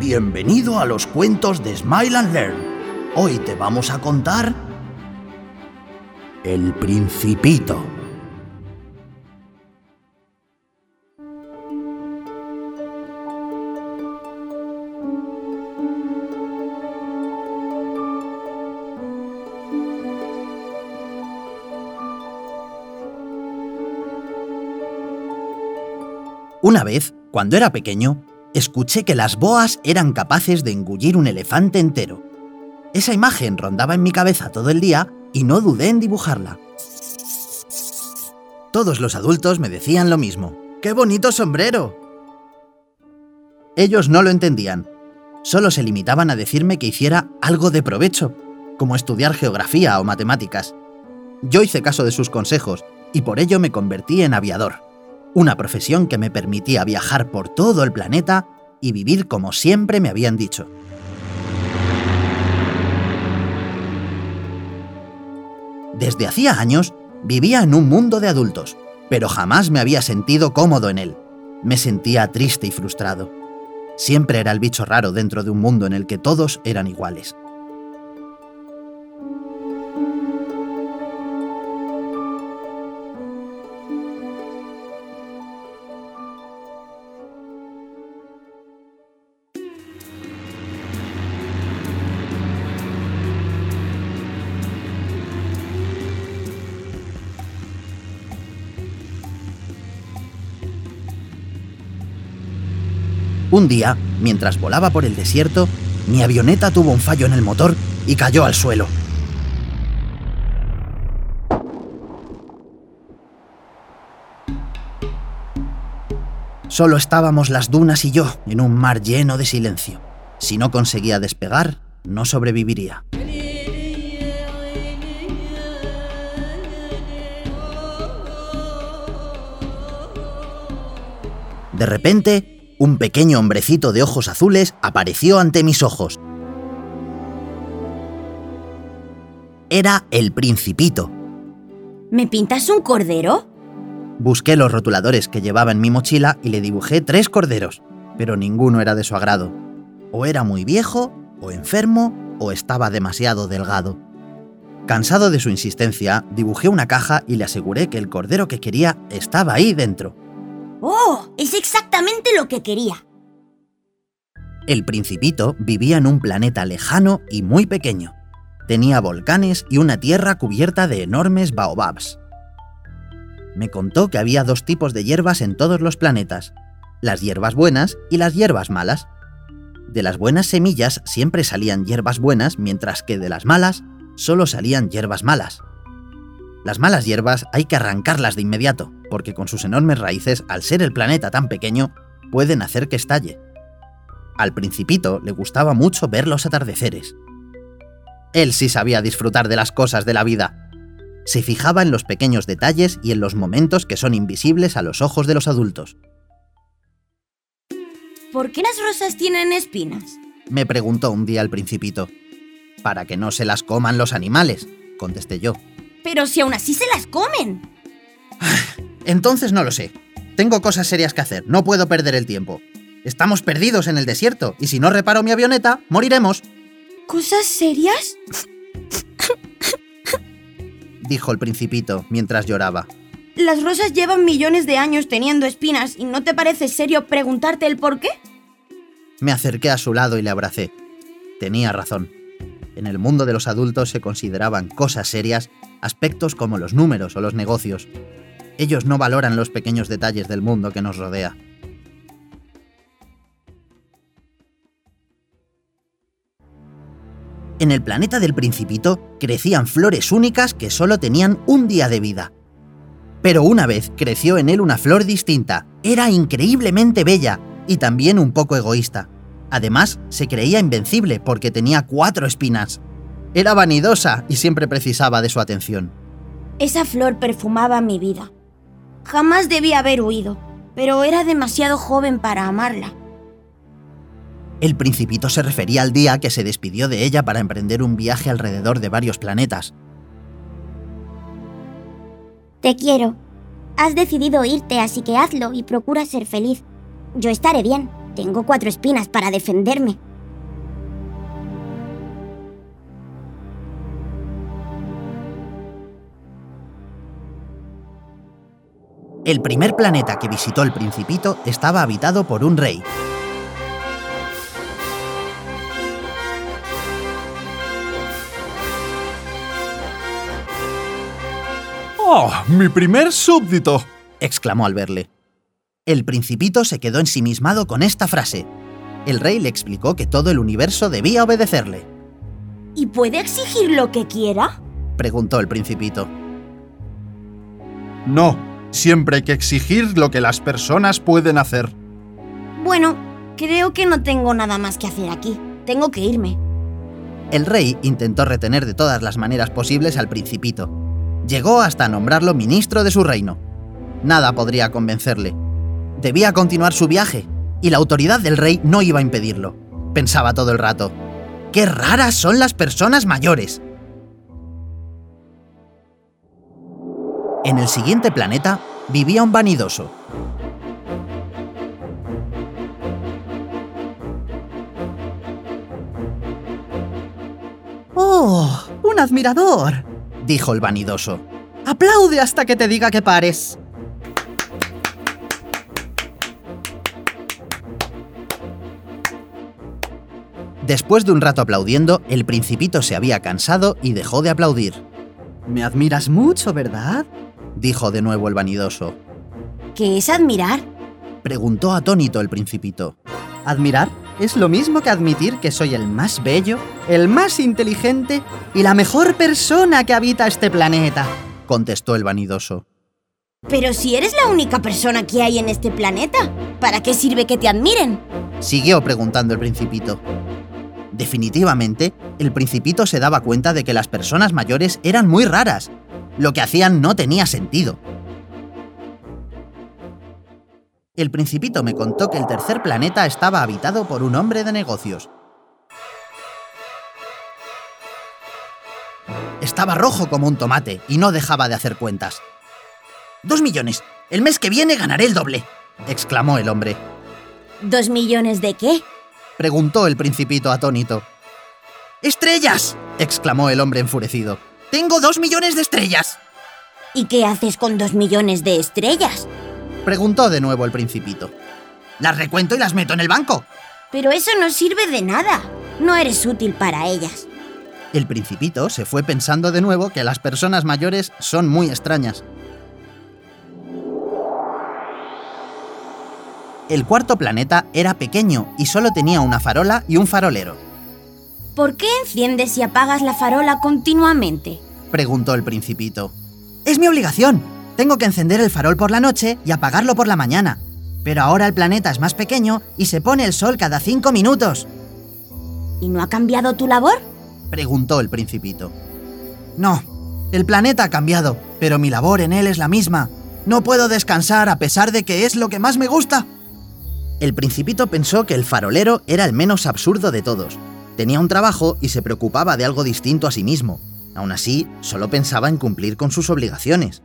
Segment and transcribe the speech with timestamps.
[0.00, 2.56] Bienvenido a los cuentos de Smile and Learn.
[3.14, 4.52] Hoy te vamos a contar
[6.42, 7.93] El Principito.
[26.64, 31.78] Una vez, cuando era pequeño, escuché que las boas eran capaces de engullir un elefante
[31.78, 32.22] entero.
[32.94, 36.58] Esa imagen rondaba en mi cabeza todo el día y no dudé en dibujarla.
[38.72, 40.56] Todos los adultos me decían lo mismo.
[40.80, 42.00] ¡Qué bonito sombrero!
[43.76, 44.88] Ellos no lo entendían.
[45.42, 48.34] Solo se limitaban a decirme que hiciera algo de provecho,
[48.78, 50.74] como estudiar geografía o matemáticas.
[51.42, 54.93] Yo hice caso de sus consejos y por ello me convertí en aviador
[55.34, 58.46] una profesión que me permitía viajar por todo el planeta
[58.80, 60.68] y vivir como siempre me habían dicho.
[65.98, 68.76] Desde hacía años vivía en un mundo de adultos,
[69.08, 71.16] pero jamás me había sentido cómodo en él.
[71.62, 73.30] Me sentía triste y frustrado.
[73.96, 77.36] Siempre era el bicho raro dentro de un mundo en el que todos eran iguales.
[103.64, 105.66] Un día, mientras volaba por el desierto,
[106.06, 107.74] mi avioneta tuvo un fallo en el motor
[108.06, 108.86] y cayó al suelo.
[116.68, 119.98] Solo estábamos las dunas y yo en un mar lleno de silencio.
[120.38, 123.02] Si no conseguía despegar, no sobreviviría.
[131.72, 136.20] De repente, un pequeño hombrecito de ojos azules apareció ante mis ojos.
[139.70, 141.10] Era el principito.
[142.10, 143.48] ¿Me pintas un cordero?
[144.18, 147.82] Busqué los rotuladores que llevaba en mi mochila y le dibujé tres corderos,
[148.16, 149.52] pero ninguno era de su agrado.
[150.12, 153.98] O era muy viejo, o enfermo, o estaba demasiado delgado.
[154.86, 158.98] Cansado de su insistencia, dibujé una caja y le aseguré que el cordero que quería
[159.10, 160.14] estaba ahí dentro.
[160.80, 161.34] ¡Oh!
[161.38, 163.06] Es exactamente lo que quería.
[164.66, 168.14] El principito vivía en un planeta lejano y muy pequeño.
[168.66, 172.18] Tenía volcanes y una tierra cubierta de enormes baobabs.
[173.54, 176.54] Me contó que había dos tipos de hierbas en todos los planetas,
[177.02, 179.06] las hierbas buenas y las hierbas malas.
[179.88, 183.84] De las buenas semillas siempre salían hierbas buenas, mientras que de las malas
[184.16, 185.60] solo salían hierbas malas.
[186.64, 190.82] Las malas hierbas hay que arrancarlas de inmediato, porque con sus enormes raíces, al ser
[190.82, 191.94] el planeta tan pequeño,
[192.32, 193.38] pueden hacer que estalle.
[194.38, 197.14] Al principito le gustaba mucho ver los atardeceres.
[198.32, 200.70] Él sí sabía disfrutar de las cosas de la vida.
[201.26, 205.02] Se fijaba en los pequeños detalles y en los momentos que son invisibles a los
[205.02, 205.96] ojos de los adultos.
[208.32, 210.02] ¿Por qué las rosas tienen espinas?
[210.50, 212.08] Me preguntó un día el principito.
[212.82, 214.66] Para que no se las coman los animales,
[214.98, 215.52] contesté yo.
[216.04, 217.62] Pero si aún así se las comen.
[219.04, 219.90] Entonces no lo sé.
[220.36, 222.60] Tengo cosas serias que hacer, no puedo perder el tiempo.
[223.04, 226.42] Estamos perdidos en el desierto y si no reparo mi avioneta, moriremos.
[227.06, 228.16] ¿Cosas serias?
[231.08, 232.86] Dijo el principito mientras lloraba.
[233.36, 237.76] Las rosas llevan millones de años teniendo espinas y ¿no te parece serio preguntarte el
[237.76, 238.08] por qué?
[239.20, 240.72] Me acerqué a su lado y le abracé.
[241.40, 242.10] Tenía razón.
[242.76, 245.50] En el mundo de los adultos se consideraban cosas serias
[245.84, 247.86] aspectos como los números o los negocios.
[248.56, 251.36] Ellos no valoran los pequeños detalles del mundo que nos rodea.
[257.58, 262.32] En el planeta del principito crecían flores únicas que solo tenían un día de vida.
[263.22, 265.66] Pero una vez creció en él una flor distinta.
[265.82, 269.08] Era increíblemente bella y también un poco egoísta.
[269.50, 272.80] Además, se creía invencible porque tenía cuatro espinas.
[273.34, 275.90] Era vanidosa y siempre precisaba de su atención.
[276.60, 278.30] Esa flor perfumaba mi vida.
[279.04, 280.38] Jamás debía haber huido,
[280.76, 282.94] pero era demasiado joven para amarla.
[284.60, 288.30] El principito se refería al día que se despidió de ella para emprender un viaje
[288.30, 289.74] alrededor de varios planetas.
[292.60, 293.16] Te quiero.
[293.76, 296.62] Has decidido irte, así que hazlo y procura ser feliz.
[297.16, 297.90] Yo estaré bien.
[298.14, 299.98] Tengo cuatro espinas para defenderme.
[309.24, 312.82] El primer planeta que visitó el principito estaba habitado por un rey.
[321.98, 323.82] ¡Oh, mi primer súbdito!
[324.20, 325.08] exclamó al verle.
[325.86, 328.46] El principito se quedó ensimismado con esta frase.
[329.06, 331.86] El rey le explicó que todo el universo debía obedecerle.
[332.74, 334.60] ¿Y puede exigir lo que quiera?
[334.98, 336.06] preguntó el principito.
[338.06, 341.70] No, siempre hay que exigir lo que las personas pueden hacer.
[342.64, 342.96] Bueno,
[343.36, 345.38] creo que no tengo nada más que hacer aquí.
[345.64, 346.36] Tengo que irme.
[347.30, 350.70] El rey intentó retener de todas las maneras posibles al principito.
[351.26, 353.38] Llegó hasta nombrarlo ministro de su reino.
[354.02, 355.34] Nada podría convencerle.
[356.02, 357.26] Debía continuar su viaje,
[357.62, 359.56] y la autoridad del rey no iba a impedirlo.
[359.94, 360.92] Pensaba todo el rato.
[361.52, 363.62] ¡Qué raras son las personas mayores!
[367.44, 368.58] En el siguiente planeta
[368.88, 369.90] vivía un vanidoso.
[377.94, 378.64] ¡Oh!
[378.82, 379.84] ¡Un admirador!
[380.26, 381.20] dijo el vanidoso.
[381.66, 383.58] Aplaude hasta que te diga que pares.
[390.66, 394.82] Después de un rato aplaudiendo, el principito se había cansado y dejó de aplaudir.
[395.46, 397.04] Me admiras mucho, ¿verdad?
[397.56, 398.94] Dijo de nuevo el vanidoso.
[399.74, 400.60] ¿Qué es admirar?
[401.22, 402.96] Preguntó atónito el principito.
[403.44, 403.88] Admirar
[404.20, 406.58] es lo mismo que admitir que soy el más bello,
[406.88, 408.22] el más inteligente
[408.54, 411.06] y la mejor persona que habita este planeta,
[411.46, 412.66] contestó el vanidoso.
[413.48, 416.18] Pero si eres la única persona que hay en este planeta,
[416.60, 418.00] ¿para qué sirve que te admiren?
[418.40, 420.00] Siguió preguntando el principito.
[420.92, 425.70] Definitivamente, el principito se daba cuenta de que las personas mayores eran muy raras.
[426.18, 427.78] Lo que hacían no tenía sentido.
[430.96, 435.10] El principito me contó que el tercer planeta estaba habitado por un hombre de negocios.
[439.40, 442.22] Estaba rojo como un tomate y no dejaba de hacer cuentas.
[443.24, 443.82] Dos millones.
[444.08, 445.44] El mes que viene ganaré el doble,
[445.88, 446.76] exclamó el hombre.
[447.60, 448.80] ¿Dos millones de qué?
[449.36, 451.02] preguntó el principito atónito.
[452.02, 452.76] ¡Estrellas!
[452.98, 454.38] exclamó el hombre enfurecido.
[454.74, 456.18] ¡Tengo dos millones de estrellas!
[456.94, 459.28] ¿Y qué haces con dos millones de estrellas?
[459.84, 461.30] preguntó de nuevo el principito.
[462.00, 463.44] Las recuento y las meto en el banco.
[463.92, 465.40] Pero eso no sirve de nada.
[465.78, 467.28] No eres útil para ellas.
[467.92, 472.24] El principito se fue pensando de nuevo que las personas mayores son muy extrañas.
[476.68, 480.56] El cuarto planeta era pequeño y solo tenía una farola y un farolero.
[481.54, 484.63] ¿Por qué enciendes y apagas la farola continuamente?
[484.94, 486.12] Preguntó el principito.
[486.64, 487.42] Es mi obligación.
[487.76, 490.60] Tengo que encender el farol por la noche y apagarlo por la mañana.
[491.02, 494.68] Pero ahora el planeta es más pequeño y se pone el sol cada cinco minutos.
[495.80, 497.00] ¿Y no ha cambiado tu labor?
[497.50, 498.70] preguntó el principito.
[499.58, 499.82] No,
[500.30, 503.10] el planeta ha cambiado, pero mi labor en él es la misma.
[503.46, 506.24] No puedo descansar a pesar de que es lo que más me gusta.
[507.18, 510.56] El principito pensó que el farolero era el menos absurdo de todos.
[510.96, 513.80] Tenía un trabajo y se preocupaba de algo distinto a sí mismo.
[514.14, 517.02] Aún así, solo pensaba en cumplir con sus obligaciones.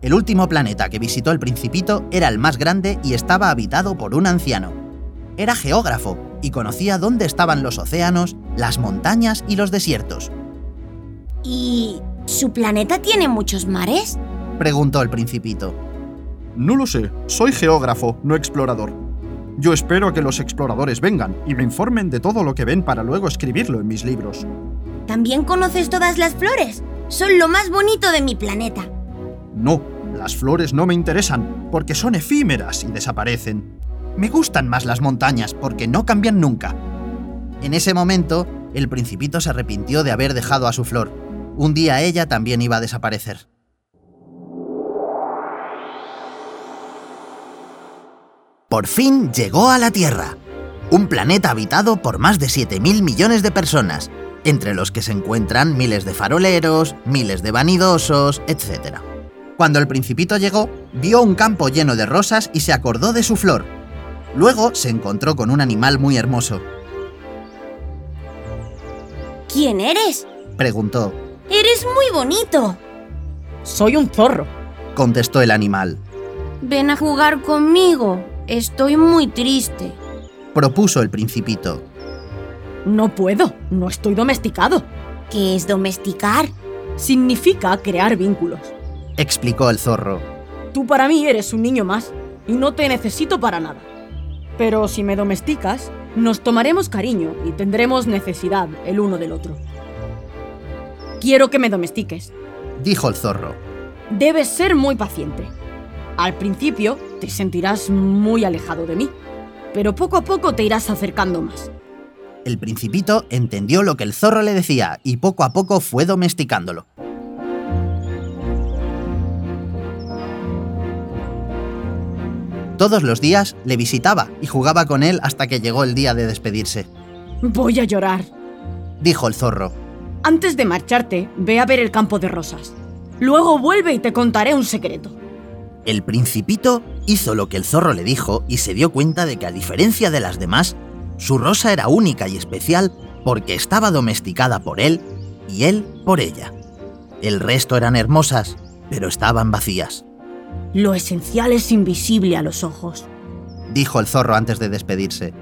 [0.00, 4.14] El último planeta que visitó el principito era el más grande y estaba habitado por
[4.14, 4.72] un anciano.
[5.36, 10.30] Era geógrafo y conocía dónde estaban los océanos, las montañas y los desiertos.
[11.42, 14.18] ¿Y su planeta tiene muchos mares?
[14.58, 15.74] Preguntó el principito.
[16.56, 19.05] No lo sé, soy geógrafo, no explorador.
[19.58, 22.82] Yo espero a que los exploradores vengan y me informen de todo lo que ven
[22.82, 24.46] para luego escribirlo en mis libros.
[25.06, 26.82] ¿También conoces todas las flores?
[27.08, 28.82] Son lo más bonito de mi planeta.
[29.54, 29.80] No,
[30.14, 33.80] las flores no me interesan porque son efímeras y desaparecen.
[34.16, 36.74] Me gustan más las montañas porque no cambian nunca.
[37.62, 41.10] En ese momento, el principito se arrepintió de haber dejado a su flor.
[41.56, 43.48] Un día ella también iba a desaparecer.
[48.68, 50.36] Por fin llegó a la Tierra,
[50.90, 54.10] un planeta habitado por más de 7.000 millones de personas,
[54.42, 58.98] entre los que se encuentran miles de faroleros, miles de vanidosos, etc.
[59.56, 63.36] Cuando el principito llegó, vio un campo lleno de rosas y se acordó de su
[63.36, 63.64] flor.
[64.34, 66.60] Luego se encontró con un animal muy hermoso.
[69.48, 70.26] ¿Quién eres?
[70.56, 71.14] Preguntó.
[71.48, 72.76] Eres muy bonito.
[73.62, 74.44] Soy un zorro.
[74.96, 75.98] Contestó el animal.
[76.62, 78.34] Ven a jugar conmigo.
[78.46, 79.90] Estoy muy triste.
[80.54, 81.82] Propuso el principito.
[82.84, 84.84] No puedo, no estoy domesticado.
[85.32, 86.46] ¿Qué es domesticar?
[86.94, 88.60] Significa crear vínculos.
[89.16, 90.20] Explicó el zorro.
[90.72, 92.12] Tú para mí eres un niño más
[92.46, 93.80] y no te necesito para nada.
[94.56, 99.56] Pero si me domesticas, nos tomaremos cariño y tendremos necesidad el uno del otro.
[101.20, 102.32] Quiero que me domestiques.
[102.84, 103.56] Dijo el zorro.
[104.10, 105.48] Debes ser muy paciente.
[106.16, 109.10] Al principio te sentirás muy alejado de mí,
[109.74, 111.70] pero poco a poco te irás acercando más.
[112.46, 116.86] El principito entendió lo que el zorro le decía y poco a poco fue domesticándolo.
[122.78, 126.26] Todos los días le visitaba y jugaba con él hasta que llegó el día de
[126.26, 126.86] despedirse.
[127.42, 128.22] Voy a llorar.
[129.00, 129.72] Dijo el zorro.
[130.22, 132.72] Antes de marcharte, ve a ver el campo de rosas.
[133.18, 135.15] Luego vuelve y te contaré un secreto.
[135.86, 139.46] El principito hizo lo que el zorro le dijo y se dio cuenta de que
[139.46, 140.76] a diferencia de las demás,
[141.16, 142.92] su rosa era única y especial
[143.24, 145.00] porque estaba domesticada por él
[145.48, 146.52] y él por ella.
[147.22, 148.56] El resto eran hermosas,
[148.90, 150.04] pero estaban vacías.
[150.74, 153.06] Lo esencial es invisible a los ojos.
[153.72, 155.32] Dijo el zorro antes de despedirse.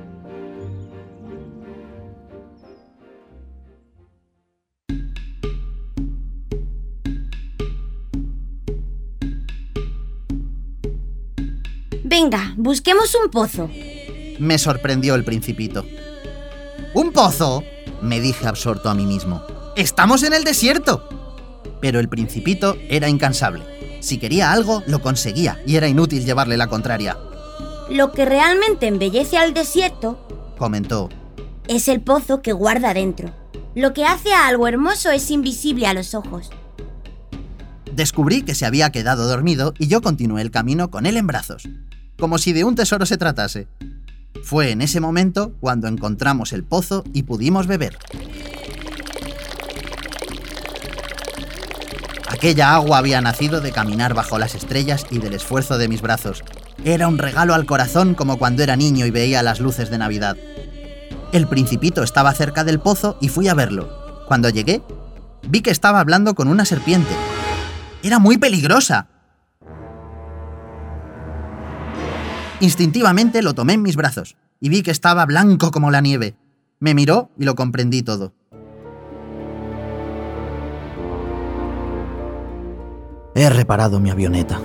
[12.04, 13.68] Venga, busquemos un pozo.
[14.38, 15.87] Me sorprendió el principito.
[16.94, 17.64] ¿Un pozo?
[18.02, 19.42] Me dije absorto a mí mismo.
[19.76, 21.08] ¡Estamos en el desierto!
[21.80, 23.64] Pero el principito era incansable.
[24.00, 27.16] Si quería algo, lo conseguía y era inútil llevarle la contraria.
[27.90, 30.18] Lo que realmente embellece al desierto,
[30.58, 31.08] Comentó.
[31.68, 33.30] es el pozo que guarda dentro.
[33.75, 36.50] Lo que hace a algo hermoso es invisible a los ojos.
[37.92, 41.68] Descubrí que se había quedado dormido y yo continué el camino con él en brazos,
[42.25, 43.69] como si de un tesoro se tratase.
[44.43, 47.99] Fue en ese momento cuando encontramos el pozo y pudimos beber.
[52.31, 56.43] Aquella agua había nacido de caminar bajo las estrellas y del esfuerzo de mis brazos.
[56.83, 60.38] Era un regalo al corazón como cuando era niño y veía las luces de Navidad.
[61.33, 64.25] El principito estaba cerca del pozo y fui a verlo.
[64.26, 64.81] Cuando llegué,
[65.47, 67.14] vi que estaba hablando con una serpiente.
[68.02, 69.09] Era muy peligrosa.
[72.64, 76.35] Instintivamente lo tomé en mis brazos y vi que estaba blanco como la nieve.
[76.80, 78.33] Me miró y lo comprendí todo.
[83.35, 84.59] He reparado mi avioneta.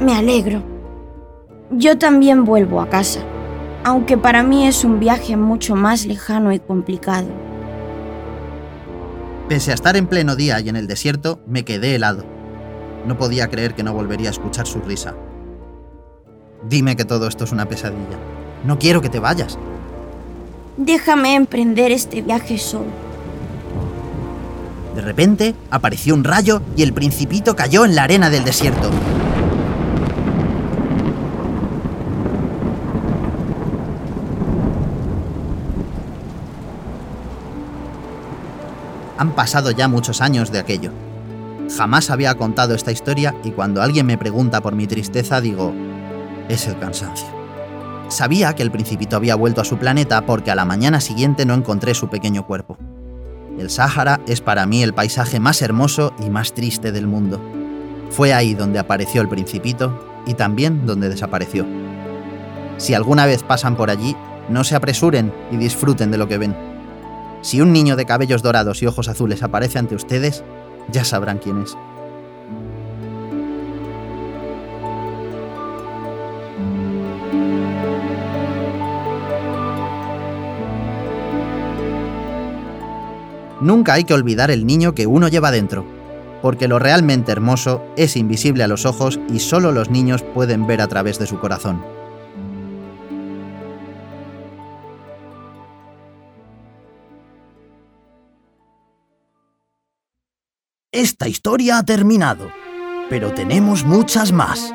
[0.00, 0.64] Me alegro.
[1.70, 3.20] Yo también vuelvo a casa,
[3.84, 7.28] aunque para mí es un viaje mucho más lejano y complicado.
[9.48, 12.24] Pese a estar en pleno día y en el desierto, me quedé helado.
[13.06, 15.14] No podía creer que no volvería a escuchar su risa.
[16.62, 18.18] Dime que todo esto es una pesadilla.
[18.64, 19.58] No quiero que te vayas.
[20.76, 22.86] Déjame emprender este viaje solo.
[24.94, 28.90] De repente apareció un rayo y el principito cayó en la arena del desierto.
[39.16, 40.92] Han pasado ya muchos años de aquello.
[41.76, 45.72] Jamás había contado esta historia y cuando alguien me pregunta por mi tristeza digo,
[46.48, 47.26] es el cansancio.
[48.08, 51.54] Sabía que el principito había vuelto a su planeta porque a la mañana siguiente no
[51.54, 52.78] encontré su pequeño cuerpo.
[53.58, 57.40] El Sáhara es para mí el paisaje más hermoso y más triste del mundo.
[58.10, 61.66] Fue ahí donde apareció el principito y también donde desapareció.
[62.78, 64.16] Si alguna vez pasan por allí,
[64.48, 66.56] no se apresuren y disfruten de lo que ven.
[67.42, 70.44] Si un niño de cabellos dorados y ojos azules aparece ante ustedes,
[70.90, 71.76] ya sabrán quién es.
[83.68, 85.84] Nunca hay que olvidar el niño que uno lleva dentro,
[86.40, 90.80] porque lo realmente hermoso es invisible a los ojos y solo los niños pueden ver
[90.80, 91.84] a través de su corazón.
[100.90, 102.48] Esta historia ha terminado,
[103.10, 104.72] pero tenemos muchas más.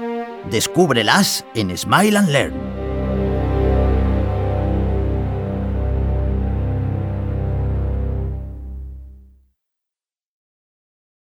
[0.52, 2.83] Descúbrelas en Smile and Learn.